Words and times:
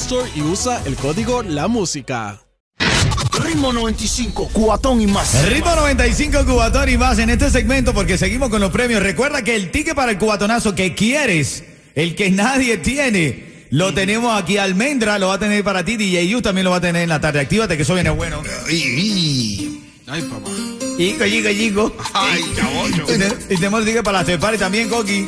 Store 0.00 0.30
y 0.34 0.42
usa 0.42 0.80
el 0.86 0.94
código 0.96 1.42
La 1.42 1.68
Música. 1.68 2.40
Ritmo 3.44 3.72
95, 3.72 4.50
cuatón 4.52 5.00
y 5.00 5.06
más. 5.06 5.44
Ritmo 5.48 5.74
95 5.74 6.44
Cubatón 6.44 6.88
y 6.88 6.96
más 6.96 7.18
en 7.18 7.30
este 7.30 7.50
segmento 7.50 7.92
porque 7.94 8.16
seguimos 8.18 8.48
con 8.48 8.60
los 8.60 8.70
premios. 8.70 9.02
Recuerda 9.02 9.42
que 9.42 9.54
el 9.54 9.70
ticket 9.70 9.94
para 9.94 10.12
el 10.12 10.18
cubatonazo 10.18 10.74
que 10.74 10.94
quieres, 10.94 11.64
el 11.94 12.14
que 12.14 12.30
nadie 12.30 12.78
tiene, 12.78 13.66
lo 13.70 13.92
tenemos 13.94 14.40
aquí. 14.40 14.56
Almendra 14.58 15.18
lo 15.18 15.28
va 15.28 15.34
a 15.34 15.38
tener 15.38 15.62
para 15.64 15.84
ti. 15.84 15.96
DJ 15.96 16.28
Yu 16.28 16.42
también 16.42 16.64
lo 16.64 16.70
va 16.70 16.76
a 16.78 16.80
tener 16.80 17.02
en 17.02 17.08
la 17.08 17.20
tarde. 17.20 17.40
Actívate 17.40 17.76
que 17.76 17.82
eso 17.82 17.94
viene 17.94 18.10
bueno. 18.10 18.42
Ay, 20.06 20.22
papá. 20.22 20.50
Yico, 20.98 21.24
yico, 21.26 21.48
yico. 21.50 21.96
Ay, 22.14 22.42
caballo. 22.56 23.04
Y 23.14 23.18
te- 23.18 23.54
y 23.54 23.56
tenemos 23.56 23.80
el 23.80 23.86
ticket 23.86 24.02
para 24.04 24.22
la 24.22 24.38
party 24.38 24.58
también, 24.58 24.88
Coqui. 24.88 25.26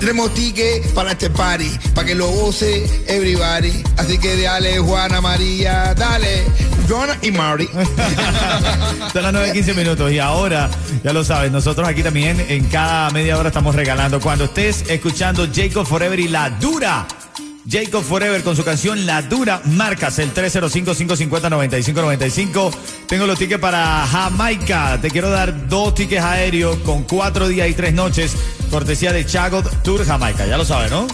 Tenemos 0.00 0.32
ticket 0.34 0.86
para 0.94 1.12
este 1.12 1.28
party, 1.28 1.70
para 1.94 2.06
que 2.06 2.14
lo 2.14 2.28
goce 2.28 2.84
everybody. 3.08 3.82
Así 3.96 4.18
que 4.18 4.40
dale, 4.40 4.78
Juana 4.78 5.20
María, 5.20 5.94
dale, 5.94 6.44
Joana 6.88 7.18
y 7.20 7.30
Mari. 7.30 7.66
Son 9.12 9.22
las 9.22 9.34
9.15 9.34 9.74
minutos 9.74 10.10
y 10.12 10.18
ahora, 10.18 10.70
ya 11.02 11.12
lo 11.12 11.24
sabes, 11.24 11.52
nosotros 11.52 11.86
aquí 11.88 12.02
también 12.02 12.44
en 12.48 12.64
cada 12.66 13.10
media 13.10 13.38
hora 13.38 13.48
estamos 13.48 13.74
regalando. 13.74 14.20
Cuando 14.20 14.44
estés 14.44 14.84
escuchando 14.88 15.48
Jacob 15.52 15.86
Forever 15.86 16.20
y 16.20 16.28
La 16.28 16.50
Dura, 16.50 17.06
Jacob 17.70 18.02
Forever 18.02 18.42
con 18.42 18.56
su 18.56 18.64
canción 18.64 19.04
La 19.04 19.20
Dura, 19.20 19.60
marcas 19.66 20.18
el 20.18 20.32
305-550-9595. 20.32 22.74
Tengo 23.06 23.26
los 23.26 23.38
tickets 23.38 23.60
para 23.60 24.06
Jamaica. 24.06 24.98
Te 25.02 25.10
quiero 25.10 25.28
dar 25.28 25.68
dos 25.68 25.94
tickets 25.94 26.22
aéreos 26.22 26.78
con 26.78 27.02
cuatro 27.02 27.46
días 27.48 27.68
y 27.68 27.74
tres 27.74 27.92
noches, 27.92 28.34
cortesía 28.68 29.12
de 29.12 29.24
Chagot 29.24 29.82
Tour 29.82 30.04
Jamaica. 30.04 30.46
Ya 30.46 30.56
lo 30.56 30.64
sabes, 30.64 30.90
¿no? 30.90 31.06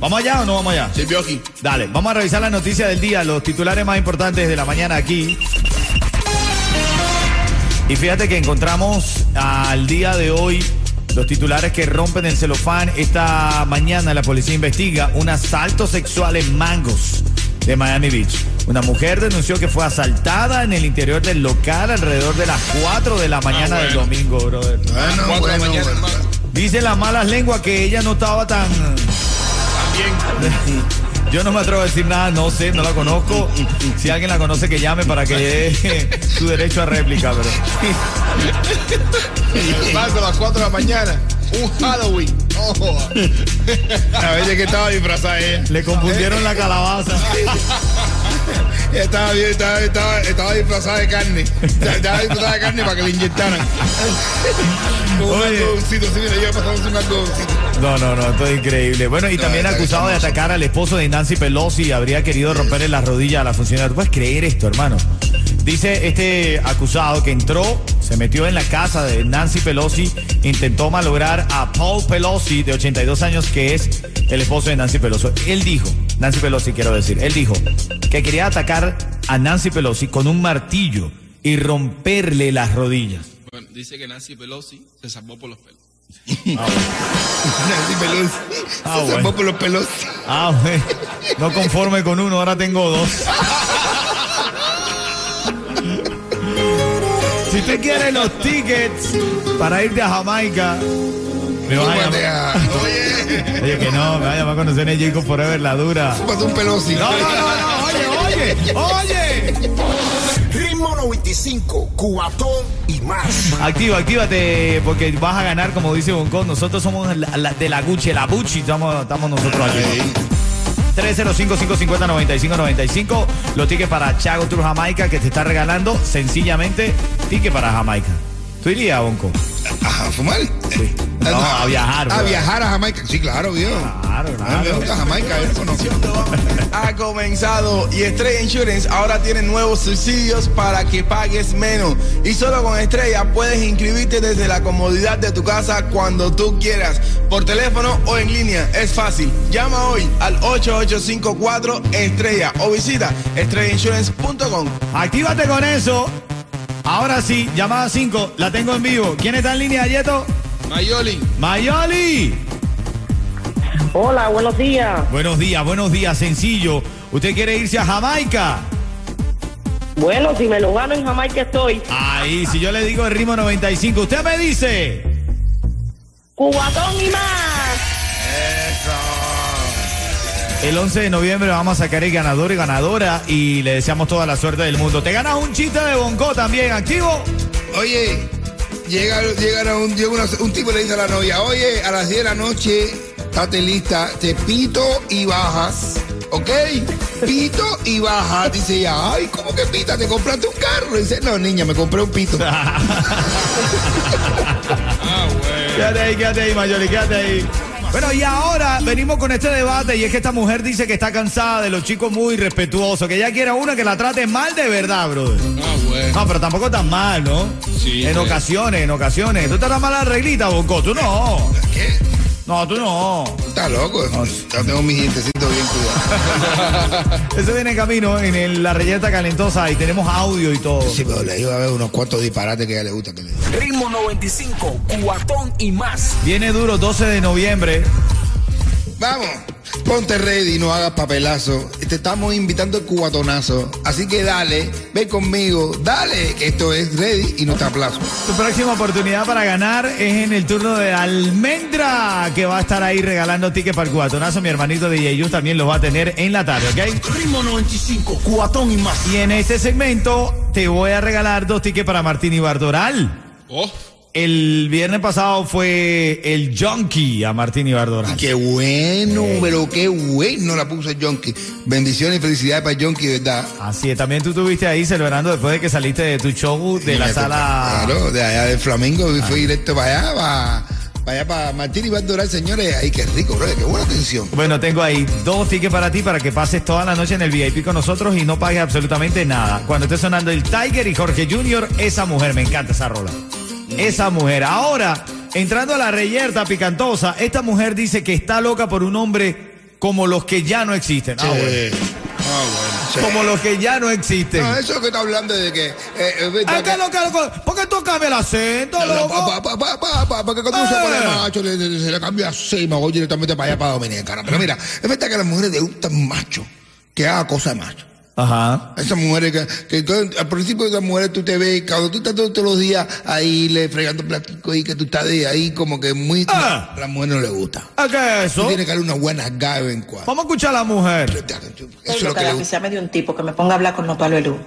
¿Vamos 0.00 0.18
allá 0.20 0.42
o 0.42 0.44
no 0.44 0.54
vamos 0.56 0.72
allá? 0.72 0.90
Sí, 0.94 1.04
Bioji. 1.06 1.40
Dale, 1.62 1.86
vamos 1.86 2.10
a 2.10 2.14
revisar 2.14 2.40
la 2.40 2.50
noticia 2.50 2.86
del 2.88 3.00
día, 3.00 3.24
los 3.24 3.42
titulares 3.42 3.84
más 3.86 3.96
importantes 3.96 4.48
de 4.48 4.56
la 4.56 4.64
mañana 4.64 4.96
aquí. 4.96 5.38
Y 7.88 7.96
fíjate 7.96 8.28
que 8.28 8.36
encontramos 8.38 9.24
al 9.34 9.86
día 9.86 10.16
de 10.16 10.30
hoy 10.30 10.64
los 11.14 11.26
titulares 11.26 11.72
que 11.72 11.86
rompen 11.86 12.26
el 12.26 12.36
celofán. 12.36 12.90
Esta 12.96 13.64
mañana 13.66 14.14
la 14.14 14.22
policía 14.22 14.54
investiga 14.54 15.10
un 15.14 15.28
asalto 15.28 15.86
sexual 15.86 16.36
en 16.36 16.56
Mangos 16.56 17.22
de 17.66 17.76
Miami 17.76 18.10
Beach. 18.10 18.34
Una 18.66 18.82
mujer 18.82 19.20
denunció 19.20 19.58
que 19.58 19.68
fue 19.68 19.84
asaltada 19.84 20.64
en 20.64 20.72
el 20.72 20.84
interior 20.84 21.20
del 21.22 21.42
local 21.42 21.90
alrededor 21.90 22.34
de 22.36 22.46
las 22.46 22.60
4 22.82 23.18
de 23.18 23.28
la 23.28 23.40
mañana 23.42 23.78
del 23.78 23.94
domingo, 23.94 24.38
brother. 24.38 24.78
Bueno, 24.78 25.22
Cuatro 25.26 25.46
de 25.46 25.52
la 25.52 25.58
bueno, 25.58 25.58
mañana, 25.58 25.84
bueno. 25.84 25.90
hermano. 26.08 26.33
Dice 26.54 26.80
las 26.80 26.96
malas 26.96 27.26
lenguas 27.26 27.60
que 27.60 27.84
ella 27.84 28.00
no 28.00 28.12
estaba 28.12 28.46
tan... 28.46 28.68
También. 28.70 30.14
Yo 31.32 31.42
no 31.42 31.50
me 31.50 31.58
atrevo 31.58 31.80
a 31.80 31.84
decir 31.84 32.06
nada, 32.06 32.30
no 32.30 32.48
sé, 32.48 32.70
no 32.70 32.84
la 32.84 32.92
conozco. 32.92 33.50
Si 33.96 34.08
alguien 34.08 34.30
la 34.30 34.38
conoce, 34.38 34.68
que 34.68 34.78
llame 34.78 35.04
para 35.04 35.26
que 35.26 35.34
dé 35.34 36.20
su 36.38 36.46
derecho 36.46 36.82
a 36.82 36.86
réplica, 36.86 37.32
pero. 37.32 37.50
Marco, 39.92 40.18
a 40.18 40.20
las 40.20 40.36
4 40.36 40.60
de 40.60 40.64
la 40.64 40.70
mañana. 40.70 41.20
Un 41.60 41.68
Halloween. 41.80 42.43
Oh. 42.58 43.08
A 44.14 44.30
veces 44.32 44.56
que 44.56 44.64
estaba 44.64 44.88
disfrazada 44.90 45.38
ella. 45.38 45.64
Le 45.68 45.82
confundieron 45.82 46.42
la 46.44 46.54
calabaza. 46.54 47.12
Estaba, 48.92 49.32
bien, 49.32 49.50
estaba, 49.50 49.80
estaba, 49.80 50.20
estaba 50.20 50.54
disfrazada 50.54 50.98
de 50.98 51.08
carne. 51.08 51.44
Estaba 51.62 52.20
disfrazada 52.20 52.52
de 52.52 52.60
carne 52.60 52.84
para 52.84 52.94
que 52.94 53.02
le 53.02 53.10
inyectaran. 53.10 53.58
Con 55.18 55.30
un 55.30 55.42
algodoncito, 55.42 56.06
sí, 56.06 56.20
mira, 56.20 56.34
yo 56.40 56.52
pasamos 56.52 56.80
un 56.80 56.96
algodoncito. 56.96 57.54
No, 57.80 57.98
no, 57.98 58.14
no, 58.14 58.30
esto 58.30 58.46
es 58.46 58.58
increíble. 58.58 59.08
Bueno, 59.08 59.28
y 59.30 59.36
también 59.36 59.66
está 59.66 59.76
acusado 59.76 60.08
de 60.08 60.14
atacar 60.14 60.52
al 60.52 60.62
esposo 60.62 60.96
de 60.96 61.08
Nancy 61.08 61.34
Pelosi, 61.34 61.90
habría 61.90 62.22
querido 62.22 62.54
romperle 62.54 62.86
las 62.86 63.04
rodillas 63.04 63.40
a 63.40 63.44
la 63.44 63.54
funcionaria. 63.54 63.88
¿Tú 63.88 63.96
puedes 63.96 64.12
creer 64.12 64.44
esto, 64.44 64.68
hermano? 64.68 64.96
Dice 65.64 66.06
este 66.06 66.60
acusado 66.62 67.22
que 67.22 67.30
entró, 67.30 67.64
se 68.00 68.18
metió 68.18 68.46
en 68.46 68.54
la 68.54 68.62
casa 68.64 69.04
de 69.04 69.24
Nancy 69.24 69.60
Pelosi, 69.60 70.12
intentó 70.42 70.90
malograr 70.90 71.46
a 71.50 71.72
Paul 71.72 72.04
Pelosi, 72.06 72.62
de 72.62 72.74
82 72.74 73.22
años, 73.22 73.46
que 73.48 73.74
es 73.74 74.02
el 74.28 74.42
esposo 74.42 74.68
de 74.68 74.76
Nancy 74.76 74.98
Pelosi. 74.98 75.28
Él 75.46 75.64
dijo, 75.64 75.88
Nancy 76.18 76.38
Pelosi 76.40 76.72
quiero 76.74 76.92
decir, 76.92 77.18
él 77.22 77.32
dijo 77.32 77.54
que 78.10 78.22
quería 78.22 78.46
atacar 78.46 78.98
a 79.26 79.38
Nancy 79.38 79.70
Pelosi 79.70 80.08
con 80.08 80.26
un 80.26 80.42
martillo 80.42 81.10
y 81.42 81.56
romperle 81.56 82.52
las 82.52 82.74
rodillas. 82.74 83.24
Bueno, 83.50 83.66
dice 83.72 83.96
que 83.96 84.06
Nancy 84.06 84.36
Pelosi 84.36 84.86
se 85.00 85.08
salvó 85.08 85.38
por 85.38 85.48
los 85.48 85.58
pelos. 85.58 85.80
Nancy 86.44 87.94
Pelosi. 88.00 88.34
Ah, 88.84 88.96
Se 88.96 89.00
bueno. 89.00 89.14
salvó 89.14 89.34
por 89.34 89.44
los 89.46 89.54
pelos. 89.56 89.86
Ah, 90.28 90.52
bueno. 90.62 90.84
No 91.38 91.52
conforme 91.54 92.02
con 92.04 92.20
uno, 92.20 92.36
ahora 92.38 92.54
tengo 92.54 92.90
dos. 92.90 93.08
Si 97.66 97.72
tú 97.72 97.80
quieres 97.82 98.12
los 98.12 98.30
tickets 98.40 99.12
para 99.58 99.82
irte 99.84 100.02
a 100.02 100.08
Jamaica, 100.08 100.76
me 101.68 101.76
vas 101.76 101.88
a 101.88 101.96
llamar. 101.96 102.24
a- 102.24 102.54
Oye, 102.82 103.60
Oye, 103.62 103.78
que 103.78 103.90
no, 103.90 104.18
me 104.18 104.26
va 104.26 104.32
a 104.32 104.36
llamar 104.36 104.52
a 104.54 104.56
conocer 104.56 104.88
a 104.88 104.96
Jacob 104.98 105.24
Forever, 105.26 105.60
la 105.60 105.74
dura. 105.74 106.16
un 106.44 106.52
pelosi. 106.54 106.94
No, 106.94 107.10
no, 107.10 107.18
no, 107.18 107.56
no, 107.56 107.84
oye, 107.86 108.06
oye, 108.34 108.56
oye. 108.74 109.54
Ritmo 110.52 110.94
95, 110.96 111.90
cuatón 111.96 112.64
y 112.86 113.00
más. 113.00 113.52
Activa, 113.60 113.98
actívate, 113.98 114.80
porque 114.84 115.10
vas 115.12 115.36
a 115.36 115.42
ganar, 115.42 115.72
como 115.72 115.92
dice 115.94 116.12
Boncón. 116.12 116.46
Nosotros 116.46 116.80
somos 116.82 117.16
la- 117.16 117.36
la- 117.36 117.52
de 117.54 117.68
la 117.68 117.82
Gucci, 117.82 118.12
la 118.12 118.26
Gucci, 118.26 118.60
estamos, 118.60 119.02
estamos 119.02 119.28
nosotros 119.30 119.68
aquí. 119.70 119.80
305-550-9595. 120.96 123.26
Los 123.56 123.66
tickets 123.66 123.88
para 123.88 124.16
Chago 124.16 124.44
Tour 124.46 124.62
Jamaica 124.62 125.08
que 125.08 125.18
te 125.18 125.26
está 125.26 125.42
regalando 125.42 125.98
sencillamente 126.04 126.94
ticket 127.34 127.52
para 127.52 127.72
Jamaica. 127.72 128.12
¿Tú 128.62 128.70
irías, 128.70 129.00
Bonco? 129.00 129.30
¿A 129.82 130.10
fumar? 130.12 130.38
Sí. 130.70 130.94
No, 131.20 131.36
a 131.36 131.66
viajar. 131.66 132.12
A 132.12 132.18
bro. 132.18 132.28
viajar 132.28 132.62
a 132.62 132.70
Jamaica. 132.70 133.02
Sí, 133.06 133.18
claro, 133.18 133.52
viejo. 133.52 133.74
Claro, 134.02 134.28
A 134.28 134.50
mí 134.50 134.56
me 134.56 134.62
claro. 134.62 134.76
gusta 134.76 134.96
Jamaica, 134.96 135.40
yo 135.40 135.48
no 135.48 135.54
conozco. 135.54 136.24
ha 136.72 136.94
comenzado 136.94 137.88
y 137.92 138.02
Estrella 138.02 138.40
Insurance 138.40 138.88
ahora 138.88 139.20
tiene 139.20 139.42
nuevos 139.42 139.80
subsidios 139.80 140.48
para 140.48 140.84
que 140.84 141.02
pagues 141.02 141.54
menos. 141.54 141.96
Y 142.24 142.34
solo 142.34 142.62
con 142.62 142.78
Estrella 142.78 143.24
puedes 143.32 143.62
inscribirte 143.62 144.20
desde 144.20 144.46
la 144.46 144.62
comodidad 144.62 145.18
de 145.18 145.32
tu 145.32 145.42
casa 145.42 145.86
cuando 145.86 146.32
tú 146.32 146.58
quieras, 146.60 147.00
por 147.28 147.44
teléfono 147.44 147.98
o 148.06 148.16
en 148.16 148.32
línea. 148.32 148.70
Es 148.74 148.92
fácil. 148.92 149.30
Llama 149.50 149.88
hoy 149.88 150.08
al 150.20 150.36
8854 150.36 151.82
Estrella 151.92 152.52
o 152.60 152.70
visita 152.70 153.12
estrellainsurance.com. 153.34 154.68
Actívate 154.94 155.48
con 155.48 155.64
eso. 155.64 156.06
Ahora 156.84 157.22
sí, 157.22 157.48
llamada 157.56 157.88
5, 157.88 158.34
la 158.36 158.50
tengo 158.50 158.74
en 158.74 158.82
vivo. 158.82 159.16
¿Quién 159.18 159.34
está 159.34 159.54
en 159.54 159.60
línea, 159.60 159.86
Yeto? 159.86 160.26
Mayoli. 160.68 161.18
Mayoli. 161.38 162.34
Hola, 163.94 164.28
buenos 164.28 164.58
días. 164.58 165.10
Buenos 165.10 165.38
días, 165.38 165.64
buenos 165.64 165.90
días, 165.90 166.18
sencillo. 166.18 166.82
¿Usted 167.10 167.34
quiere 167.34 167.56
irse 167.56 167.78
a 167.78 167.86
Jamaica? 167.86 168.58
Bueno, 169.96 170.36
si 170.36 170.46
me 170.46 170.60
lo 170.60 170.74
gano 170.74 170.92
en 170.94 171.04
Jamaica 171.04 171.42
estoy. 171.42 171.80
Ahí, 171.88 172.44
si 172.46 172.60
yo 172.60 172.70
le 172.70 172.84
digo 172.84 173.06
el 173.06 173.14
ritmo 173.14 173.34
95, 173.34 174.02
usted 174.02 174.22
me 174.22 174.36
dice. 174.36 175.02
Cubatón 176.34 177.00
y 177.00 177.08
más. 177.10 177.53
El 180.64 180.78
11 180.78 181.00
de 181.00 181.10
noviembre 181.10 181.50
vamos 181.50 181.78
a 181.78 181.84
sacar 181.84 182.02
el 182.04 182.10
ganador 182.10 182.50
y 182.50 182.56
ganadora 182.56 183.22
y 183.26 183.62
le 183.62 183.74
deseamos 183.74 184.08
toda 184.08 184.24
la 184.24 184.36
suerte 184.36 184.62
del 184.62 184.78
mundo. 184.78 185.02
Te 185.02 185.12
ganas 185.12 185.36
un 185.36 185.52
chiste 185.52 185.78
de 185.78 185.94
Bonco 185.94 186.34
también, 186.34 186.72
activo. 186.72 187.22
Oye, 187.76 188.28
llega, 188.88 189.20
llega 189.38 189.76
un, 189.76 189.94
llega 189.94 190.08
una- 190.10 190.24
un 190.40 190.52
tipo 190.52 190.70
y 190.70 190.74
le 190.74 190.80
dice 190.82 190.94
a 190.94 190.96
la 190.96 191.08
novia, 191.08 191.42
oye, 191.42 191.82
a 191.84 191.90
las 191.90 192.08
10 192.08 192.18
de 192.18 192.24
la 192.24 192.34
noche, 192.34 192.84
estate 193.18 193.60
lista, 193.60 194.10
te 194.20 194.34
pito 194.34 194.82
y 195.10 195.26
bajas. 195.26 195.96
¿Ok? 196.30 196.50
Pito 197.26 197.78
y 197.84 198.00
bajas. 198.00 198.50
Dice 198.52 198.76
ella, 198.76 199.12
ay, 199.12 199.26
¿cómo 199.30 199.54
que 199.54 199.66
pita? 199.66 199.98
¿Te 199.98 200.08
compraste 200.08 200.46
un 200.46 200.54
carro? 200.54 200.96
Dice, 200.96 201.20
no, 201.22 201.38
niña, 201.38 201.66
me 201.66 201.74
compré 201.74 202.00
un 202.02 202.10
pito. 202.10 202.38
Ah, 205.06 205.26
bueno. 205.28 205.74
Quédate 205.76 206.00
ahí, 206.00 206.16
quédate 206.16 206.40
ahí, 206.40 206.54
Mayoli, 206.54 206.88
quédate 206.88 207.14
ahí. 207.14 207.46
Bueno, 207.94 208.12
y 208.12 208.24
ahora 208.24 208.80
venimos 208.82 209.18
con 209.18 209.30
este 209.30 209.48
debate 209.48 209.96
y 209.96 210.02
es 210.02 210.10
que 210.10 210.16
esta 210.16 210.32
mujer 210.32 210.64
dice 210.64 210.84
que 210.84 210.94
está 210.94 211.12
cansada 211.12 211.62
de 211.62 211.70
los 211.70 211.84
chicos 211.84 212.10
muy 212.10 212.36
respetuosos, 212.36 213.06
que 213.06 213.14
ella 213.14 213.30
quiere 213.30 213.50
a 213.50 213.54
una 213.54 213.76
que 213.76 213.84
la 213.84 213.96
trate 213.96 214.26
mal 214.26 214.52
de 214.56 214.66
verdad, 214.66 215.08
brother. 215.10 215.40
Ah, 215.62 215.76
bueno. 215.86 216.12
No, 216.12 216.26
pero 216.26 216.40
tampoco 216.40 216.68
tan 216.68 216.90
mal, 216.90 217.22
¿no? 217.22 217.46
Sí, 217.78 218.04
En 218.04 218.18
ocasiones, 218.18 218.82
en 218.82 218.90
ocasiones. 218.90 219.48
¿Tú 219.48 219.58
te 219.58 219.68
das 219.68 219.80
mala 219.80 220.02
reglita, 220.02 220.48
Bonco? 220.48 220.82
Tú 220.82 220.92
no. 220.92 221.52
¿Qué? 221.72 222.13
No, 222.46 222.68
tú 222.68 222.76
no. 222.76 223.24
Está 223.48 223.68
loco. 223.70 224.04
Yo 224.52 224.64
tengo 224.64 224.82
mis 224.82 224.98
dientecitos 225.00 225.50
bien 225.50 225.66
cuidados. 225.66 227.20
Eso 227.38 227.54
viene 227.54 227.70
en 227.70 227.76
camino 227.76 228.18
en 228.18 228.34
el- 228.34 228.62
la 228.62 228.74
reyerta 228.74 229.10
calentosa 229.10 229.70
y 229.70 229.76
tenemos 229.76 230.06
audio 230.06 230.52
y 230.52 230.58
todo. 230.58 230.82
Sí, 230.82 231.04
pero 231.04 231.22
le 231.22 231.40
iba 231.40 231.54
a 231.54 231.58
ver 231.58 231.70
unos 231.70 231.90
cuantos 231.90 232.20
disparates 232.20 232.66
que 232.66 232.74
a 232.74 232.80
ella 232.80 232.84
le 232.84 232.90
gusta 232.90 233.14
que 233.14 233.22
le 233.22 233.30
diga. 233.32 233.48
Ritmo 233.58 233.88
95, 233.88 234.76
cuatón 235.02 235.54
y 235.58 235.72
más. 235.72 236.12
Viene 236.24 236.52
duro 236.52 236.76
12 236.76 237.06
de 237.06 237.20
noviembre. 237.22 237.82
Vamos, 238.98 239.26
ponte 239.84 240.18
ready, 240.18 240.58
no 240.58 240.72
hagas 240.72 240.92
papelazo. 240.92 241.70
Te 241.88 241.96
estamos 241.96 242.34
invitando 242.34 242.78
al 242.78 242.84
cubatonazo. 242.84 243.70
Así 243.84 244.08
que 244.08 244.22
dale, 244.24 244.70
ven 244.92 245.08
conmigo, 245.08 245.76
dale, 245.82 246.34
que 246.34 246.48
esto 246.48 246.72
es 246.72 246.96
ready 246.96 247.36
y 247.38 247.46
no 247.46 247.54
te 247.54 247.64
aplazo. 247.64 248.00
Tu 248.26 248.32
próxima 248.32 248.72
oportunidad 248.72 249.26
para 249.26 249.44
ganar 249.44 249.86
es 249.86 250.24
en 250.24 250.32
el 250.32 250.46
turno 250.46 250.74
de 250.76 250.92
Almendra, 250.92 252.30
que 252.34 252.46
va 252.46 252.58
a 252.58 252.60
estar 252.62 252.82
ahí 252.82 253.00
regalando 253.00 253.52
tickets 253.52 253.76
para 253.76 253.88
el 253.88 253.92
cubatonazo. 253.92 254.40
Mi 254.40 254.48
hermanito 254.48 254.88
DJ 254.88 255.16
Yus 255.16 255.30
también 255.30 255.58
los 255.58 255.68
va 255.68 255.76
a 255.76 255.80
tener 255.80 256.14
en 256.16 256.32
la 256.32 256.44
tarde, 256.44 256.68
¿ok? 256.68 257.14
Ritmo 257.14 257.42
95, 257.42 258.20
cuatón 258.24 258.72
y 258.72 258.76
más. 258.78 259.06
Y 259.12 259.16
en 259.16 259.32
este 259.32 259.58
segmento 259.58 260.50
te 260.52 260.68
voy 260.68 260.92
a 260.92 261.00
regalar 261.00 261.46
dos 261.46 261.62
tickets 261.62 261.86
para 261.86 262.02
Martín 262.02 262.32
Ibardoral. 262.32 263.20
Oh, 263.48 263.70
El 264.14 264.68
viernes 264.70 265.00
pasado 265.00 265.44
fue 265.44 266.20
el 266.22 266.56
Junkie 266.56 267.24
a 267.24 267.32
Martín 267.32 267.66
Ibardoral. 267.66 268.16
Qué 268.16 268.32
bueno, 268.32 269.24
pero 269.42 269.68
qué 269.68 269.88
bueno 269.88 270.54
la 270.54 270.68
puso 270.68 270.88
el 270.90 271.04
Jonky. 271.04 271.34
Bendiciones 271.66 272.18
y 272.18 272.20
felicidades 272.20 272.62
para 272.62 272.78
Jonky, 272.80 273.08
¿verdad? 273.08 273.44
Así 273.60 273.90
es, 273.90 273.98
también 273.98 274.22
tú 274.22 274.28
estuviste 274.28 274.68
ahí 274.68 274.86
celebrando 274.86 275.32
después 275.32 275.54
de 275.54 275.60
que 275.60 275.68
saliste 275.68 276.02
de 276.02 276.18
tu 276.18 276.30
show 276.30 276.78
de 276.78 276.96
la 276.96 277.12
sala. 277.12 277.82
Claro, 277.86 278.12
de 278.12 278.22
allá 278.22 278.44
del 278.44 278.60
Flamingo, 278.60 279.08
fui 279.24 279.40
directo 279.40 279.74
para 279.74 279.98
allá, 279.98 280.14
para, 280.14 281.12
allá, 281.12 281.26
para 281.26 281.52
Martín 281.52 281.86
y 281.86 281.88
Bandoral, 281.88 282.28
señores. 282.28 282.76
Ay, 282.80 282.92
qué 282.92 283.04
rico, 283.16 283.34
bro, 283.34 283.48
qué 283.58 283.64
buena 283.64 283.84
atención. 283.84 284.28
Bueno, 284.36 284.60
tengo 284.60 284.80
ahí 284.80 285.04
dos 285.24 285.48
tickets 285.48 285.72
para 285.72 285.90
ti 285.90 286.02
para 286.04 286.20
que 286.20 286.30
pases 286.30 286.64
toda 286.64 286.84
la 286.84 286.94
noche 286.94 287.16
en 287.16 287.22
el 287.22 287.32
VIP 287.32 287.64
con 287.64 287.74
nosotros 287.74 288.16
y 288.16 288.24
no 288.24 288.38
pagues 288.38 288.60
absolutamente 288.60 289.24
nada. 289.26 289.64
Cuando 289.66 289.86
esté 289.86 289.98
sonando 289.98 290.30
el 290.30 290.44
Tiger 290.44 290.86
y 290.86 290.94
Jorge 290.94 291.26
Junior, 291.28 291.68
esa 291.78 292.06
mujer, 292.06 292.32
me 292.32 292.42
encanta 292.42 292.70
esa 292.70 292.88
rola. 292.88 293.10
Esa 293.78 294.10
mujer. 294.10 294.44
Ahora, 294.44 295.04
entrando 295.34 295.74
a 295.74 295.78
la 295.78 295.90
reyerta 295.90 296.44
picantosa, 296.44 297.16
esta 297.18 297.42
mujer 297.42 297.74
dice 297.74 298.02
que 298.04 298.14
está 298.14 298.40
loca 298.40 298.68
por 298.68 298.82
un 298.82 298.94
hombre 298.96 299.54
como 299.78 300.06
los 300.06 300.24
que 300.24 300.42
ya 300.42 300.64
no 300.64 300.74
existen. 300.74 301.16
Ah, 301.20 301.26
bueno. 301.26 301.42
ah, 301.44 302.44
bueno. 302.44 302.74
Sí. 302.94 303.00
Como 303.00 303.22
los 303.24 303.40
que 303.40 303.58
ya 303.58 303.80
no 303.80 303.90
existen. 303.90 304.42
No, 304.42 304.56
eso 304.56 304.80
que 304.80 304.86
está 304.86 305.00
hablando 305.00 305.34
de 305.34 305.52
que. 305.52 305.66
Eh, 305.66 305.74
eh, 305.98 306.44
Ay, 306.46 306.62
qué 306.62 306.76
loca, 306.76 307.04
loca. 307.10 307.44
¿Por 307.44 307.54
qué 307.56 307.66
tú 307.66 307.82
cambias 307.82 308.12
el 308.12 308.18
acento, 308.18 308.78
loco? 308.86 309.42
Porque 310.24 310.42
cuando 310.42 310.60
uno 310.60 310.68
se 310.68 310.74
pone 310.76 310.96
Eh. 310.96 311.16
macho, 311.22 311.42
le- 311.42 311.56
le- 311.56 311.80
se 311.84 311.90
le 311.90 312.00
cambia 312.00 312.28
así, 312.28 312.66
me 312.68 312.76
voy 312.76 312.92
directamente 312.92 313.34
para 313.34 313.48
allá, 313.52 313.58
para 313.58 313.72
Dominicana. 313.72 314.22
Pero 314.24 314.38
mira, 314.38 314.56
es 314.56 314.88
verdad 314.88 315.08
que 315.08 315.16
las 315.18 315.26
mujeres 315.26 315.50
les 315.50 315.60
gusta 315.62 315.88
un 315.88 316.08
macho 316.08 316.46
que 316.94 317.06
haga 317.08 317.26
cosas 317.26 317.54
de 317.54 317.60
macho. 317.60 317.86
Ajá. 318.16 318.74
Esas 318.76 318.96
mujeres 318.96 319.32
que, 319.32 319.46
que 319.66 319.82
todo- 319.82 320.08
al 320.18 320.28
principio 320.28 320.64
de 320.64 320.70
esas 320.70 320.82
mujeres 320.82 321.12
tú 321.12 321.24
te 321.24 321.36
ves, 321.36 321.64
cuando 321.66 321.90
tú 321.90 321.98
estás 321.98 322.14
todos, 322.14 322.32
todos 322.32 322.48
los 322.48 322.58
días 322.60 322.86
ahí 323.04 323.48
le 323.48 323.68
fregando 323.68 324.04
platico 324.04 324.54
y 324.54 324.62
que 324.62 324.76
tú 324.76 324.84
estás 324.84 325.06
de 325.06 325.26
ahí 325.26 325.50
como 325.50 325.80
que 325.80 325.94
muy... 325.94 326.24
Ah. 326.28 326.72
A 326.76 326.80
las 326.80 326.88
mujeres 326.88 327.16
no 327.16 327.20
les 327.22 327.30
gusta. 327.32 327.64
¿A 327.76 327.88
qué 327.88 328.24
es 328.24 328.32
Tú 328.34 328.40
eso? 328.42 328.46
tienes 328.48 328.66
que 328.66 328.70
darle 328.72 328.84
una 328.84 328.94
buena 328.94 329.28
vez 329.30 329.74
en 329.74 329.82
cuando. 329.82 330.06
Vamos 330.06 330.24
a 330.24 330.28
escuchar 330.28 330.50
a 330.50 330.52
la 330.58 330.64
mujer. 330.64 331.10
Eso 331.10 331.26
es 331.96 332.02
lo 332.02 332.14
que 332.14 332.20
le 332.20 332.26
gusta. 332.26 332.34
oficiarme 332.36 332.70
de 332.70 332.78
un 332.78 332.88
tipo 332.88 333.16
que 333.16 333.22
me 333.24 333.32
ponga 333.32 333.52
a 333.52 333.56
hablar 333.56 333.74
con 333.74 333.86
luz, 333.86 333.96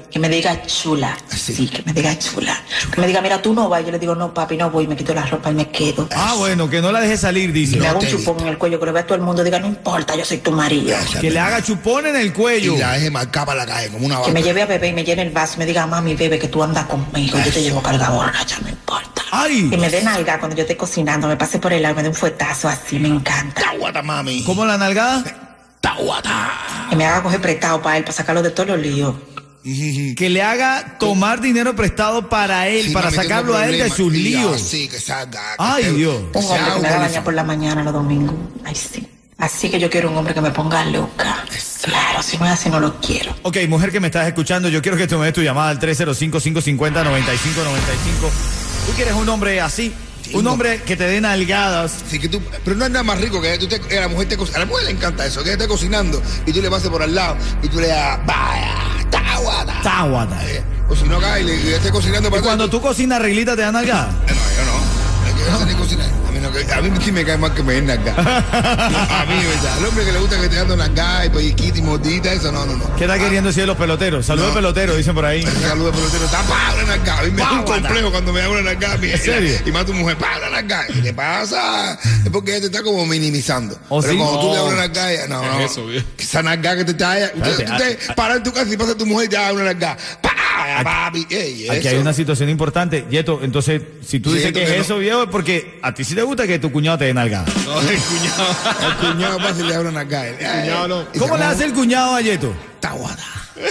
que 0.09 0.19
me 0.19 0.29
diga 0.29 0.61
chula. 0.65 1.17
Sí. 1.35 1.53
Sí, 1.53 1.67
que 1.67 1.83
me 1.83 1.91
diga 1.93 2.17
chula. 2.17 2.57
Que 2.93 3.01
me 3.01 3.07
diga, 3.07 3.21
mira, 3.21 3.41
tú 3.41 3.53
no 3.53 3.67
vas. 3.67 3.83
Yo 3.85 3.91
le 3.91 3.99
digo, 3.99 4.15
no, 4.15 4.33
papi, 4.33 4.55
no 4.55 4.71
voy. 4.71 4.87
Me 4.87 4.95
quito 4.95 5.13
la 5.13 5.25
ropa 5.25 5.51
y 5.51 5.55
me 5.55 5.69
quedo. 5.69 6.07
Ah, 6.15 6.35
bueno, 6.37 6.69
que 6.69 6.81
no 6.81 6.91
la 6.93 7.01
deje 7.01 7.17
salir, 7.17 7.51
dice. 7.51 7.75
me 7.77 7.83
no 7.83 7.89
hago 7.89 7.99
un 7.99 8.07
chupón 8.07 8.39
en 8.41 8.47
el 8.47 8.57
cuello 8.57 8.79
que 8.79 8.85
lo 8.85 8.93
vea 8.93 9.05
todo 9.05 9.15
el 9.15 9.21
mundo. 9.23 9.43
Diga, 9.43 9.59
no 9.59 9.67
importa, 9.67 10.15
yo 10.15 10.23
soy 10.23 10.37
tu 10.37 10.51
marido. 10.53 10.95
Que 11.19 11.29
le 11.31 11.39
haga 11.39 11.61
chupón 11.61 12.05
en 12.05 12.15
el 12.15 12.31
cuello. 12.33 12.75
Y 12.75 12.77
la 12.79 12.93
deje 12.93 13.11
marcar 13.11 13.45
para 13.45 13.56
la 13.57 13.65
calle 13.65 13.89
como 13.89 14.05
una 14.05 14.21
Que 14.21 14.31
me 14.31 14.41
lleve 14.41 14.61
a 14.61 14.65
bebé 14.65 14.87
y 14.89 14.93
me 14.93 15.03
llene 15.03 15.23
el 15.23 15.31
vaso 15.31 15.55
y 15.55 15.59
me 15.59 15.65
diga, 15.65 15.85
mami, 15.85 16.15
bebé, 16.15 16.39
que 16.39 16.47
tú 16.47 16.63
andas 16.63 16.85
conmigo. 16.85 17.37
Yo 17.43 17.51
te 17.51 17.61
llevo 17.61 17.81
carga 17.81 18.09
borracha, 18.09 18.57
no 18.61 18.69
importa. 18.69 19.21
Ay. 19.31 19.69
Que 19.69 19.77
me 19.77 19.89
dé 19.89 20.01
nalga 20.03 20.39
cuando 20.39 20.55
yo 20.55 20.61
esté 20.61 20.77
cocinando, 20.77 21.27
me 21.27 21.35
pase 21.35 21.59
por 21.59 21.73
el 21.73 21.81
lado, 21.81 21.95
me 21.95 22.03
dé 22.03 22.09
un 22.09 22.15
fuetazo 22.15 22.69
así, 22.69 22.97
me 22.99 23.09
encanta. 23.09 23.61
Taguata, 23.61 24.01
mami. 24.01 24.43
¿Cómo 24.45 24.65
la 24.65 24.77
nalgada? 24.77 25.23
Taguata. 25.81 26.87
Que 26.89 26.95
me 26.95 27.05
haga 27.05 27.23
coger 27.23 27.41
prestado 27.41 27.81
para 27.81 27.97
él, 27.97 28.03
para 28.03 28.13
sacarlo 28.15 28.41
de 28.41 28.51
todos 28.51 28.69
los 28.69 28.79
líos. 28.79 29.15
Que 30.15 30.29
le 30.29 30.41
haga 30.41 30.97
tomar 30.97 31.41
dinero 31.41 31.75
prestado 31.75 32.29
para 32.29 32.69
él, 32.69 32.85
Sí, 32.87 32.93
para 32.93 33.07
mami, 33.11 33.17
sacarlo 33.17 33.57
a 33.57 33.67
él 33.67 33.77
de 33.79 33.89
sus 33.89 34.11
líos. 34.13 34.55
Así 34.61 34.87
que 34.87 34.97
salga. 34.99 35.41
que 35.41 35.55
Ay, 35.57 35.83
te- 35.83 35.91
Dios. 35.93 36.15
que 36.31 36.37
Un 36.39 36.45
hombre 36.45 36.73
que 36.75 36.79
me 36.81 36.87
haga 36.87 36.99
bañar 36.99 37.23
por 37.25 37.33
la 37.33 37.43
mañana 37.43 37.83
los 37.83 37.93
domingos. 37.93 38.33
Ay, 38.63 38.75
sí. 38.75 39.05
Así 39.37 39.69
que 39.69 39.77
yo 39.79 39.89
quiero 39.89 40.09
un 40.09 40.17
hombre 40.17 40.33
que 40.33 40.39
me 40.41 40.51
ponga 40.51 40.85
loca. 40.85 41.43
Claro, 41.87 42.21
si 42.21 42.35
es 42.35 42.41
así, 42.41 42.69
no 42.69 42.81
lo 42.81 42.99
quiero. 42.99 43.33
Ok, 43.43 43.57
mujer 43.69 43.91
que 43.93 44.01
me 44.01 44.07
estás 44.07 44.27
escuchando, 44.27 44.67
yo 44.67 44.81
quiero 44.81 44.97
que 44.97 45.07
tú 45.07 45.17
me 45.17 45.25
des 45.25 45.33
tu 45.33 45.41
llamada 45.41 45.69
al 45.69 45.79
305-550-9595. 45.79 47.05
¿Tú 48.87 48.93
quieres 48.95 49.13
un 49.13 49.29
hombre 49.29 49.61
así? 49.61 49.93
Un 50.33 50.45
hombre 50.47 50.81
que 50.83 50.97
te 50.97 51.05
dé 51.05 51.21
nalgadas. 51.21 52.03
Así 52.05 52.19
que 52.19 52.27
tú, 52.27 52.41
pero 52.65 52.75
no 52.75 52.85
es 52.85 52.91
nada 52.91 53.03
más 53.03 53.21
rico 53.21 53.41
que 53.41 53.57
tú 53.57 53.67
te, 53.67 53.79
que 53.79 53.99
la 53.99 54.09
mujer 54.09 54.27
te 54.27 54.35
a 54.35 54.59
la 54.59 54.65
mujer 54.65 54.85
le 54.85 54.91
encanta 54.91 55.25
eso, 55.25 55.41
que 55.43 55.53
esté 55.53 55.67
cocinando 55.67 56.21
y 56.45 56.51
tú 56.51 56.61
le 56.61 56.69
pases 56.69 56.89
por 56.89 57.01
al 57.01 57.15
lado 57.15 57.37
y 57.63 57.69
tú 57.69 57.79
le 57.79 57.87
das, 57.87 58.19
vaya, 58.25 58.73
taguata. 59.09 59.81
Táguata. 59.81 60.45
Eh, 60.49 60.61
O 60.89 60.95
si 60.95 61.05
no 61.05 61.19
cae 61.21 61.41
y 61.41 61.45
le 61.45 61.55
y 61.55 61.69
esté 61.73 61.89
cocinando 61.91 62.27
Y 62.27 62.31
para 62.31 62.43
cuando 62.43 62.69
tú 62.69 62.81
cocinas 62.81 63.21
reglita, 63.21 63.55
te 63.55 63.61
da 63.61 63.71
nalgada. 63.71 64.11
No, 64.11 64.27
yo 64.27 64.65
no. 64.65 64.76
Cocinar. 65.77 66.07
A 66.27 66.31
mí, 66.31 66.39
no, 66.39 66.49
a 66.49 66.81
mí 66.81 66.89
sí 67.03 67.11
me 67.11 67.23
cae 67.23 67.37
mal 67.37 67.53
que 67.53 67.63
me 67.63 67.73
den 67.73 67.85
nalga. 67.87 68.13
a 68.17 69.25
mí, 69.25 69.35
¿verdad? 69.45 69.77
Al 69.77 69.85
hombre 69.85 70.05
que 70.05 70.11
le 70.11 70.19
gusta 70.19 70.39
que 70.41 70.49
te 70.49 70.55
dando 70.55 70.75
nalga 70.75 71.25
y 71.25 71.29
polliquita 71.29 71.77
y 71.77 71.81
mordita, 71.81 72.33
eso 72.33 72.51
no, 72.51 72.65
no, 72.65 72.75
no. 72.75 72.95
¿Qué 72.95 73.03
está 73.05 73.17
queriendo 73.19 73.47
decir 73.49 73.63
de 73.63 73.67
los 73.67 73.77
peloteros? 73.77 74.25
Saludos 74.25 74.49
No. 74.49 74.55
pelotero, 74.55 74.95
dicen 74.95 75.13
por 75.15 75.25
ahí. 75.25 75.43
Saludos, 75.61 75.95
pelotero. 75.95 76.25
Está 76.25 76.41
pa, 76.43 76.73
una 76.75 76.83
nalga. 76.95 77.19
A 77.19 77.23
mí 77.23 77.31
me 77.31 77.41
da 77.41 77.51
un 77.53 77.63
complejo 77.63 78.11
cuando 78.11 78.33
me 78.33 78.41
da 78.41 78.49
una 78.49 78.71
¿En 78.71 79.19
serio? 79.19 79.57
Y 79.65 79.71
más 79.71 79.85
tu 79.85 79.93
mujer, 79.93 80.17
pa, 80.17 80.27
una 80.37 80.49
nalga. 80.49 80.85
¿Qué 80.87 81.01
te 81.01 81.13
pasa? 81.13 81.93
Es 81.93 82.29
porque 82.31 82.51
ella 82.51 82.61
te 82.61 82.65
está 82.67 82.83
como 82.83 83.05
minimizando. 83.05 83.77
¿Oh, 83.89 84.01
Pero 84.01 84.13
sí? 84.13 84.19
cuando 84.19 84.39
tú 84.41 84.47
le 84.49 84.53
das 84.55 84.63
No. 84.63 84.67
una 84.71 84.75
nalga, 84.77 85.11
ella, 85.13 85.27
no, 85.27 85.41
¿Qué 85.41 85.47
no. 85.47 85.59
es 85.59 85.71
eso, 85.71 85.85
viejo? 85.85 86.07
Esa 86.17 86.43
nalga 86.43 86.75
que 86.75 86.85
te 86.85 86.91
está 86.91 87.11
allá. 87.11 87.31
Usted, 87.35 87.69
usted 87.71 87.99
ah, 88.09 88.13
para 88.15 88.35
en 88.35 88.43
tu 88.43 88.51
casa 88.51 88.73
y 88.73 88.77
pasa 88.77 88.95
tu 88.95 89.05
mujer 89.05 89.25
y 89.27 89.29
te 89.29 89.35
da 89.37 89.53
una 89.53 89.63
nalga. 89.65 89.97
Papi. 90.83 91.27
Ey, 91.29 91.69
Aquí 91.69 91.87
hay 91.87 91.97
una 91.97 92.13
situación 92.13 92.49
importante. 92.49 93.05
Yeto, 93.09 93.39
entonces, 93.43 93.81
si 94.05 94.19
tú 94.19 94.29
Sí, 94.31 94.37
dices 94.37 94.53
que 94.53 94.63
es 94.63 94.69
eso, 94.71 94.97
viejo, 94.97 95.23
es 95.23 95.29
porque 95.29 95.79
a 95.81 95.93
ti 95.93 96.03
sí 96.03 96.15
te 96.15 96.21
gusta 96.21 96.45
que 96.47 96.59
tu 96.59 96.71
cuñado 96.71 96.97
te 96.97 97.05
dé 97.05 97.13
nalgada. 97.13 97.45
No, 97.65 97.79
el 97.81 97.97
cuñado. 97.99 98.55
El 98.87 98.95
cuñado 99.13 99.37
pasa 99.37 99.59
y 99.59 99.63
le 99.63 99.73
da 99.73 99.79
una 99.81 99.91
nalga. 99.91 100.21
Ay, 100.21 100.33
cuñado 100.61 100.87
no. 100.87 101.07
¿Cómo 101.19 101.37
le 101.37 101.43
hace 101.43 101.65
el 101.65 101.73
cuñado 101.73 102.15
a 102.15 102.21
Yeto? 102.21 102.53
Taguada. 102.79 103.17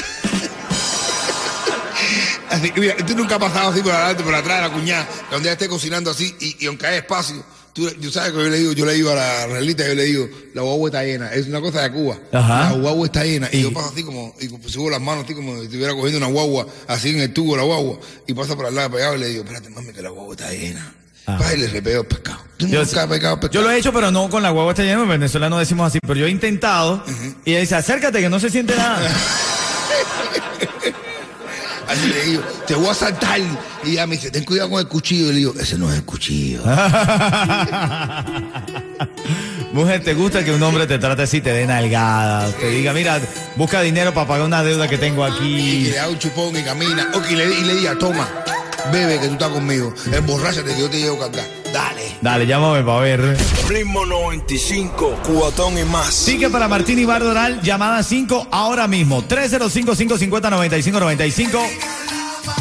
Así, 2.51 2.73
mira, 2.77 2.97
tú 2.97 3.15
nunca 3.17 3.35
has 3.35 3.41
pasado 3.41 3.71
así 3.71 3.81
por 3.83 3.93
adelante, 3.93 4.23
por 4.23 4.35
atrás 4.35 4.63
de 4.63 4.69
la 4.69 4.73
cuñada, 4.75 5.09
donde 5.31 5.49
ella 5.49 5.53
esté 5.55 5.69
cocinando 5.69 6.11
así, 6.13 6.35
y, 6.41 6.57
y 6.65 6.67
aunque 6.69 6.87
hay 6.87 6.99
espacio, 6.99 7.45
Tú, 7.77 7.87
yo 8.01 8.11
sabes 8.11 8.33
que 8.33 8.39
yo 8.39 8.49
le 8.49 8.59
digo, 8.59 8.73
yo 8.73 8.87
le 8.87 8.95
digo 8.95 9.11
a 9.11 9.15
la 9.15 9.47
realita, 9.49 9.87
yo 9.87 9.95
le 9.95 10.05
digo, 10.05 10.27
la 10.55 10.63
guagua 10.63 10.89
está 10.89 11.05
llena. 11.05 11.31
Es 11.35 11.47
una 11.47 11.61
cosa 11.61 11.83
de 11.83 11.93
Cuba. 11.93 12.19
Ajá. 12.33 12.71
La 12.71 12.73
guagua 12.73 13.05
está 13.07 13.23
llena. 13.23 13.49
Y, 13.53 13.59
Y- 13.59 13.63
yo 13.65 13.73
paso 13.75 13.91
así 13.93 14.03
como, 14.03 14.35
y 14.41 14.49
subo 14.71 14.89
las 14.89 15.01
manos 15.01 15.25
así 15.27 15.35
como 15.35 15.55
si 15.59 15.65
estuviera 15.67 15.93
cogiendo 15.93 16.17
una 16.17 16.29
guagua, 16.29 16.67
así 16.89 17.11
en 17.11 17.21
el 17.21 17.33
tubo 17.35 17.55
la 17.55 17.65
guagua, 17.65 17.99
y 18.27 18.33
pasa 18.33 18.57
por 18.57 18.65
al 18.65 18.75
lado 18.75 18.91
pegado 18.93 19.15
y 19.17 19.19
le 19.19 19.27
digo, 19.29 19.43
espérate, 19.45 19.69
mami, 19.69 19.93
que 19.93 20.01
la 20.01 20.09
guagua 20.09 20.35
está 20.35 20.51
llena. 20.51 20.95
Ah. 21.27 21.39
Y 21.55 21.59
le 21.59 21.67
repego 21.69 22.01
el 22.01 22.07
pescado. 22.07 22.39
Tú 22.57 22.67
Yo, 22.67 22.83
nunca 22.83 23.03
has 23.03 23.09
pegado 23.09 23.39
pescado. 23.41 23.53
yo 23.53 23.63
lo 23.63 23.71
he 23.71 23.79
hecho, 23.79 23.93
pero 23.93 24.11
no 24.11 24.31
con 24.31 24.43
la 24.43 24.51
guagua 24.51 24.73
está 24.73 24.83
llena. 24.83 25.03
En 25.03 25.09
Venezuela 25.09 25.51
no 25.51 25.59
decimos 25.59 25.89
así, 25.89 25.99
pero 26.01 26.15
yo 26.19 26.27
he 26.27 26.31
intentado. 26.31 27.05
Y 27.45 27.51
ella 27.51 27.61
dice, 27.61 27.75
acércate 27.75 28.21
que 28.21 28.31
no 28.31 28.41
se 28.41 28.49
siente 28.49 28.75
nada. 28.75 29.07
Así 31.89 32.09
le 32.09 32.25
digo, 32.25 32.43
te 32.67 32.75
voy 32.75 32.89
a 32.89 32.95
saltar. 32.95 33.41
Y 33.85 33.93
ella 33.93 34.07
me 34.07 34.17
dice, 34.17 34.31
ten 34.31 34.45
cuidado 34.45 34.71
con 34.71 34.81
el 34.81 34.89
cuchillo. 34.89 35.27
Y 35.27 35.33
le 35.33 35.39
digo, 35.39 35.55
ese 35.59 35.79
no 35.79 35.91
es 35.91 35.97
el 35.99 36.05
cuchillo. 36.05 36.63
Mujer, 39.73 40.03
¿te 40.03 40.15
gusta 40.15 40.45
que 40.45 40.53
un 40.53 40.63
hombre 40.63 40.87
te 40.87 40.99
trate 40.99 41.23
así, 41.23 41.41
te 41.41 41.53
dé 41.53 41.67
nalgadas? 41.67 42.55
Te 42.57 42.69
diga, 42.71 42.93
mira, 42.93 43.21
busca 43.57 43.81
dinero 43.83 44.15
para 44.15 44.27
pagar 44.27 44.47
una 44.47 44.63
deuda 44.63 44.89
que 44.89 44.97
tengo 44.99 45.27
Y 45.29 45.31
que 45.31 45.37
aquí. 45.37 45.81
le 45.91 45.97
da 45.97 46.09
un 46.09 46.19
chupón 46.19 46.57
y 46.57 46.63
camina. 46.63 47.11
O 47.15 47.23
que 47.23 47.37
le, 47.37 47.45
y 47.45 47.65
le 47.65 47.75
diga, 47.75 47.97
toma, 47.99 48.27
bebe 48.93 49.21
que 49.21 49.27
tú 49.29 49.33
estás 49.35 49.51
conmigo. 49.51 49.95
Emborráchate 50.13 50.75
que 50.75 50.81
yo 50.81 50.89
te 50.89 50.99
llevo 50.99 51.23
a 51.23 51.31
cargar. 51.31 51.47
Dale. 51.77 52.17
Dale, 52.23 52.47
llámame 52.47 52.83
para 52.83 53.01
ver. 53.01 53.37
Ritmo 53.69 54.07
95, 54.07 55.21
cuatón 55.27 55.77
y 55.77 55.85
más. 55.85 56.25
Ticket 56.25 56.51
para 56.51 56.69
Martín 56.69 56.99
y 56.99 57.05
Bardoral, 57.05 57.61
llamada 57.61 58.03
5 58.03 58.49
ahora 58.51 58.89
mismo. 58.89 59.23
305-550-9595. 59.25 61.61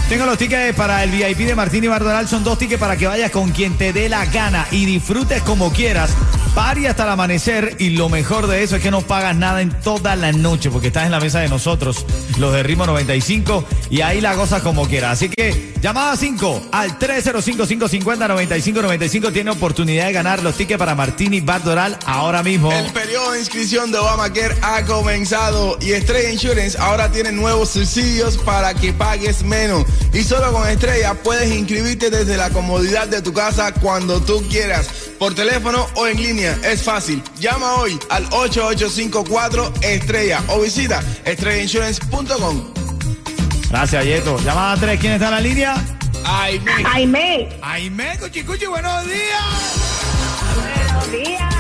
Tengo 0.10 0.26
los 0.26 0.38
tickets 0.38 0.76
para 0.76 1.02
el 1.02 1.12
VIP 1.12 1.48
de 1.48 1.56
Martín 1.56 1.86
y 1.86 1.88
Bardoral. 1.88 2.28
Son 2.28 2.44
dos 2.44 2.58
tickets 2.58 2.78
para 2.78 2.98
que 2.98 3.08
vayas 3.08 3.32
con 3.32 3.52
quien 3.52 3.78
te 3.78 3.94
dé 3.94 4.10
la 4.10 4.26
gana 4.26 4.68
y 4.70 4.84
disfrutes 4.84 5.42
como 5.44 5.72
quieras. 5.72 6.10
Pari 6.54 6.86
hasta 6.86 7.04
el 7.04 7.10
amanecer 7.12 7.78
y 7.80 7.92
lo 7.92 8.10
mejor 8.10 8.48
de 8.48 8.64
eso 8.64 8.76
es 8.76 8.84
que 8.84 8.92
no 8.92 9.00
pagas 9.00 9.38
nada 9.38 9.62
en 9.62 9.70
toda 9.80 10.18
la 10.18 10.34
noche 10.34 10.70
porque 10.70 10.88
estás 10.88 11.06
en 11.06 11.12
la 11.12 11.22
mesa 11.22 11.40
de 11.40 11.48
nosotros, 11.48 12.06
los 12.38 12.52
de 12.52 12.64
Ritmo 12.64 12.86
95, 12.86 13.64
y 13.90 14.02
ahí 14.02 14.20
la 14.20 14.36
gozas 14.36 14.62
como 14.62 14.90
quieras. 14.90 15.14
Así 15.14 15.30
que 15.30 15.74
llamada 15.86 16.18
5 16.18 16.70
al 16.72 16.98
305-550-9595 16.98 19.32
tiene 19.32 19.52
oportunidad 19.52 20.08
de 20.08 20.14
ganar 20.14 20.42
los 20.42 20.56
tickets 20.56 20.80
para 20.80 20.96
Martín 20.96 21.36
y 21.36 21.42
Bardoral 21.42 22.00
ahora 22.08 22.42
mismo. 22.42 22.72
El 22.72 22.92
periodo 22.92 23.34
de 23.34 23.42
inscripción 23.42 23.92
de 23.92 24.00
Obamacare 24.00 24.56
ha 24.64 24.84
comenzado 24.84 25.78
y 25.80 25.92
Estrella 25.92 26.32
Insurance 26.32 26.76
ahora 26.80 27.12
tiene 27.12 27.32
nuevos 27.32 27.70
subsidios 27.70 28.40
para 28.40 28.74
que 28.74 28.94
pagues 28.94 29.44
menos. 29.44 29.86
Y 30.12 30.24
solo 30.24 30.52
con 30.52 30.68
Estrella 30.68 31.14
puedes 31.22 31.54
inscribirte 31.54 32.10
desde 32.10 32.36
la 32.36 32.50
comodidad 32.50 33.08
de 33.08 33.22
tu 33.22 33.32
casa 33.32 33.72
cuando 33.72 34.20
tú 34.20 34.44
quieras, 34.50 34.88
por 35.20 35.36
teléfono 35.36 35.88
o 35.94 36.08
en 36.08 36.20
línea. 36.20 36.58
Es 36.64 36.82
fácil. 36.82 37.22
Llama 37.40 37.76
hoy 37.76 38.00
al 38.10 38.24
8854 38.32 39.72
Estrella 39.84 40.44
o 40.48 40.62
visita 40.62 41.04
estrellainsurance.com. 41.26 42.85
Gracias, 43.70 44.06
Yeto. 44.06 44.38
Llamada 44.40 44.78
3, 44.78 45.00
¿quién 45.00 45.14
está 45.14 45.26
en 45.26 45.32
la 45.32 45.42
línea? 45.42 45.76
Ay, 46.26 46.60
me- 46.60 46.84
Jaime, 46.84 47.50
Aime, 47.62 48.18
cuchi, 48.20 48.44
cuchi, 48.44 48.66
buenos 48.66 49.06
días. 49.06 49.44
buenos 50.56 51.12
días. 51.12 51.56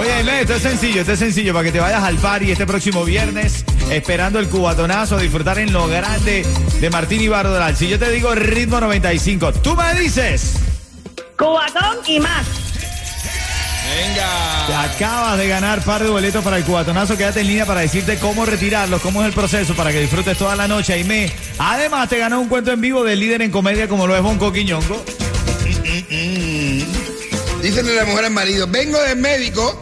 Oye, 0.00 0.12
Aime, 0.14 0.40
esto 0.42 0.54
es 0.54 0.62
sencillo, 0.62 1.00
esto 1.00 1.12
es 1.12 1.18
sencillo 1.18 1.52
para 1.52 1.64
que 1.64 1.72
te 1.72 1.80
vayas 1.80 2.02
al 2.02 2.16
party 2.16 2.50
este 2.52 2.66
próximo 2.66 3.04
viernes, 3.04 3.64
esperando 3.90 4.38
el 4.38 4.48
cubatonazo, 4.48 5.16
a 5.16 5.20
disfrutar 5.20 5.58
en 5.58 5.72
lo 5.72 5.86
grande 5.88 6.46
de 6.80 6.90
Martín 6.90 7.20
y 7.20 7.28
Bardoral. 7.28 7.76
Si 7.76 7.86
yo 7.88 7.98
te 7.98 8.10
digo 8.10 8.34
ritmo 8.34 8.80
95, 8.80 9.52
tú 9.54 9.74
me 9.76 9.94
dices, 9.94 10.54
Cubatón 11.36 11.98
y 12.06 12.20
más. 12.20 12.46
Te 13.82 13.88
Venga. 13.88 14.82
acabas 14.82 15.38
de 15.38 15.48
ganar 15.48 15.84
par 15.84 16.02
de 16.02 16.10
boletos 16.10 16.42
para 16.44 16.56
el 16.56 16.64
cubatonazo, 16.64 17.16
quédate 17.16 17.40
en 17.40 17.48
línea 17.48 17.66
para 17.66 17.80
decirte 17.80 18.18
cómo 18.18 18.46
retirarlos, 18.46 19.00
cómo 19.02 19.22
es 19.22 19.28
el 19.28 19.34
proceso 19.34 19.74
para 19.74 19.92
que 19.92 20.00
disfrutes 20.00 20.36
toda 20.38 20.54
la 20.56 20.68
noche, 20.68 20.92
Aime. 20.94 21.32
Además, 21.58 22.08
te 22.08 22.18
ganó 22.18 22.40
un 22.40 22.48
cuento 22.48 22.72
en 22.72 22.80
vivo 22.80 23.04
del 23.04 23.20
líder 23.20 23.42
en 23.42 23.50
comedia 23.50 23.88
como 23.88 24.06
lo 24.06 24.16
es 24.16 24.22
Bonco 24.22 24.52
Quiñongo. 24.52 25.04
Dícenle 27.62 27.92
a 27.92 28.02
la 28.02 28.04
mujer 28.04 28.24
al 28.24 28.32
marido, 28.32 28.66
vengo 28.68 29.00
del 29.00 29.18
médico, 29.18 29.80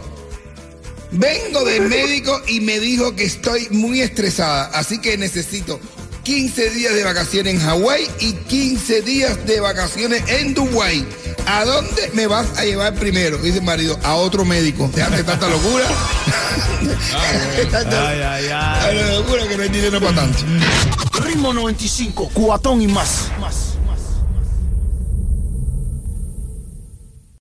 vengo 1.11 1.63
del 1.65 1.83
médico 1.83 2.41
y 2.47 2.59
me 2.61 2.79
dijo 2.79 3.15
que 3.15 3.23
estoy 3.23 3.67
muy 3.71 4.01
estresada, 4.01 4.65
así 4.73 4.99
que 4.99 5.17
necesito 5.17 5.79
15 6.23 6.69
días 6.69 6.93
de 6.93 7.03
vacaciones 7.03 7.55
en 7.55 7.59
Hawái 7.61 8.07
y 8.19 8.33
15 8.33 9.01
días 9.01 9.45
de 9.47 9.59
vacaciones 9.59 10.23
en 10.27 10.53
Dubái. 10.53 11.05
¿A 11.47 11.65
dónde 11.65 12.11
me 12.13 12.27
vas 12.27 12.45
a 12.57 12.63
llevar 12.63 12.93
primero? 12.93 13.37
Dice 13.37 13.57
el 13.57 13.63
marido, 13.63 13.99
a 14.03 14.13
otro 14.15 14.45
médico. 14.45 14.89
Déjate 14.93 15.23
tanta 15.23 15.47
locura. 15.49 15.85
Tanta- 17.71 18.09
Ay, 18.09 18.21
ay, 18.21 18.45
ay. 18.53 18.97
tanta 18.97 19.13
locura 19.19 19.47
que 19.47 19.57
no 19.57 19.63
hay 19.63 19.69
dinero 19.69 19.99
para 19.99 20.15
tanto. 20.15 20.39
Ritmo 21.23 21.53
95, 21.53 22.29
cuatón 22.33 22.81
y 22.81 22.87
más. 22.87 23.27
más. 23.39 23.70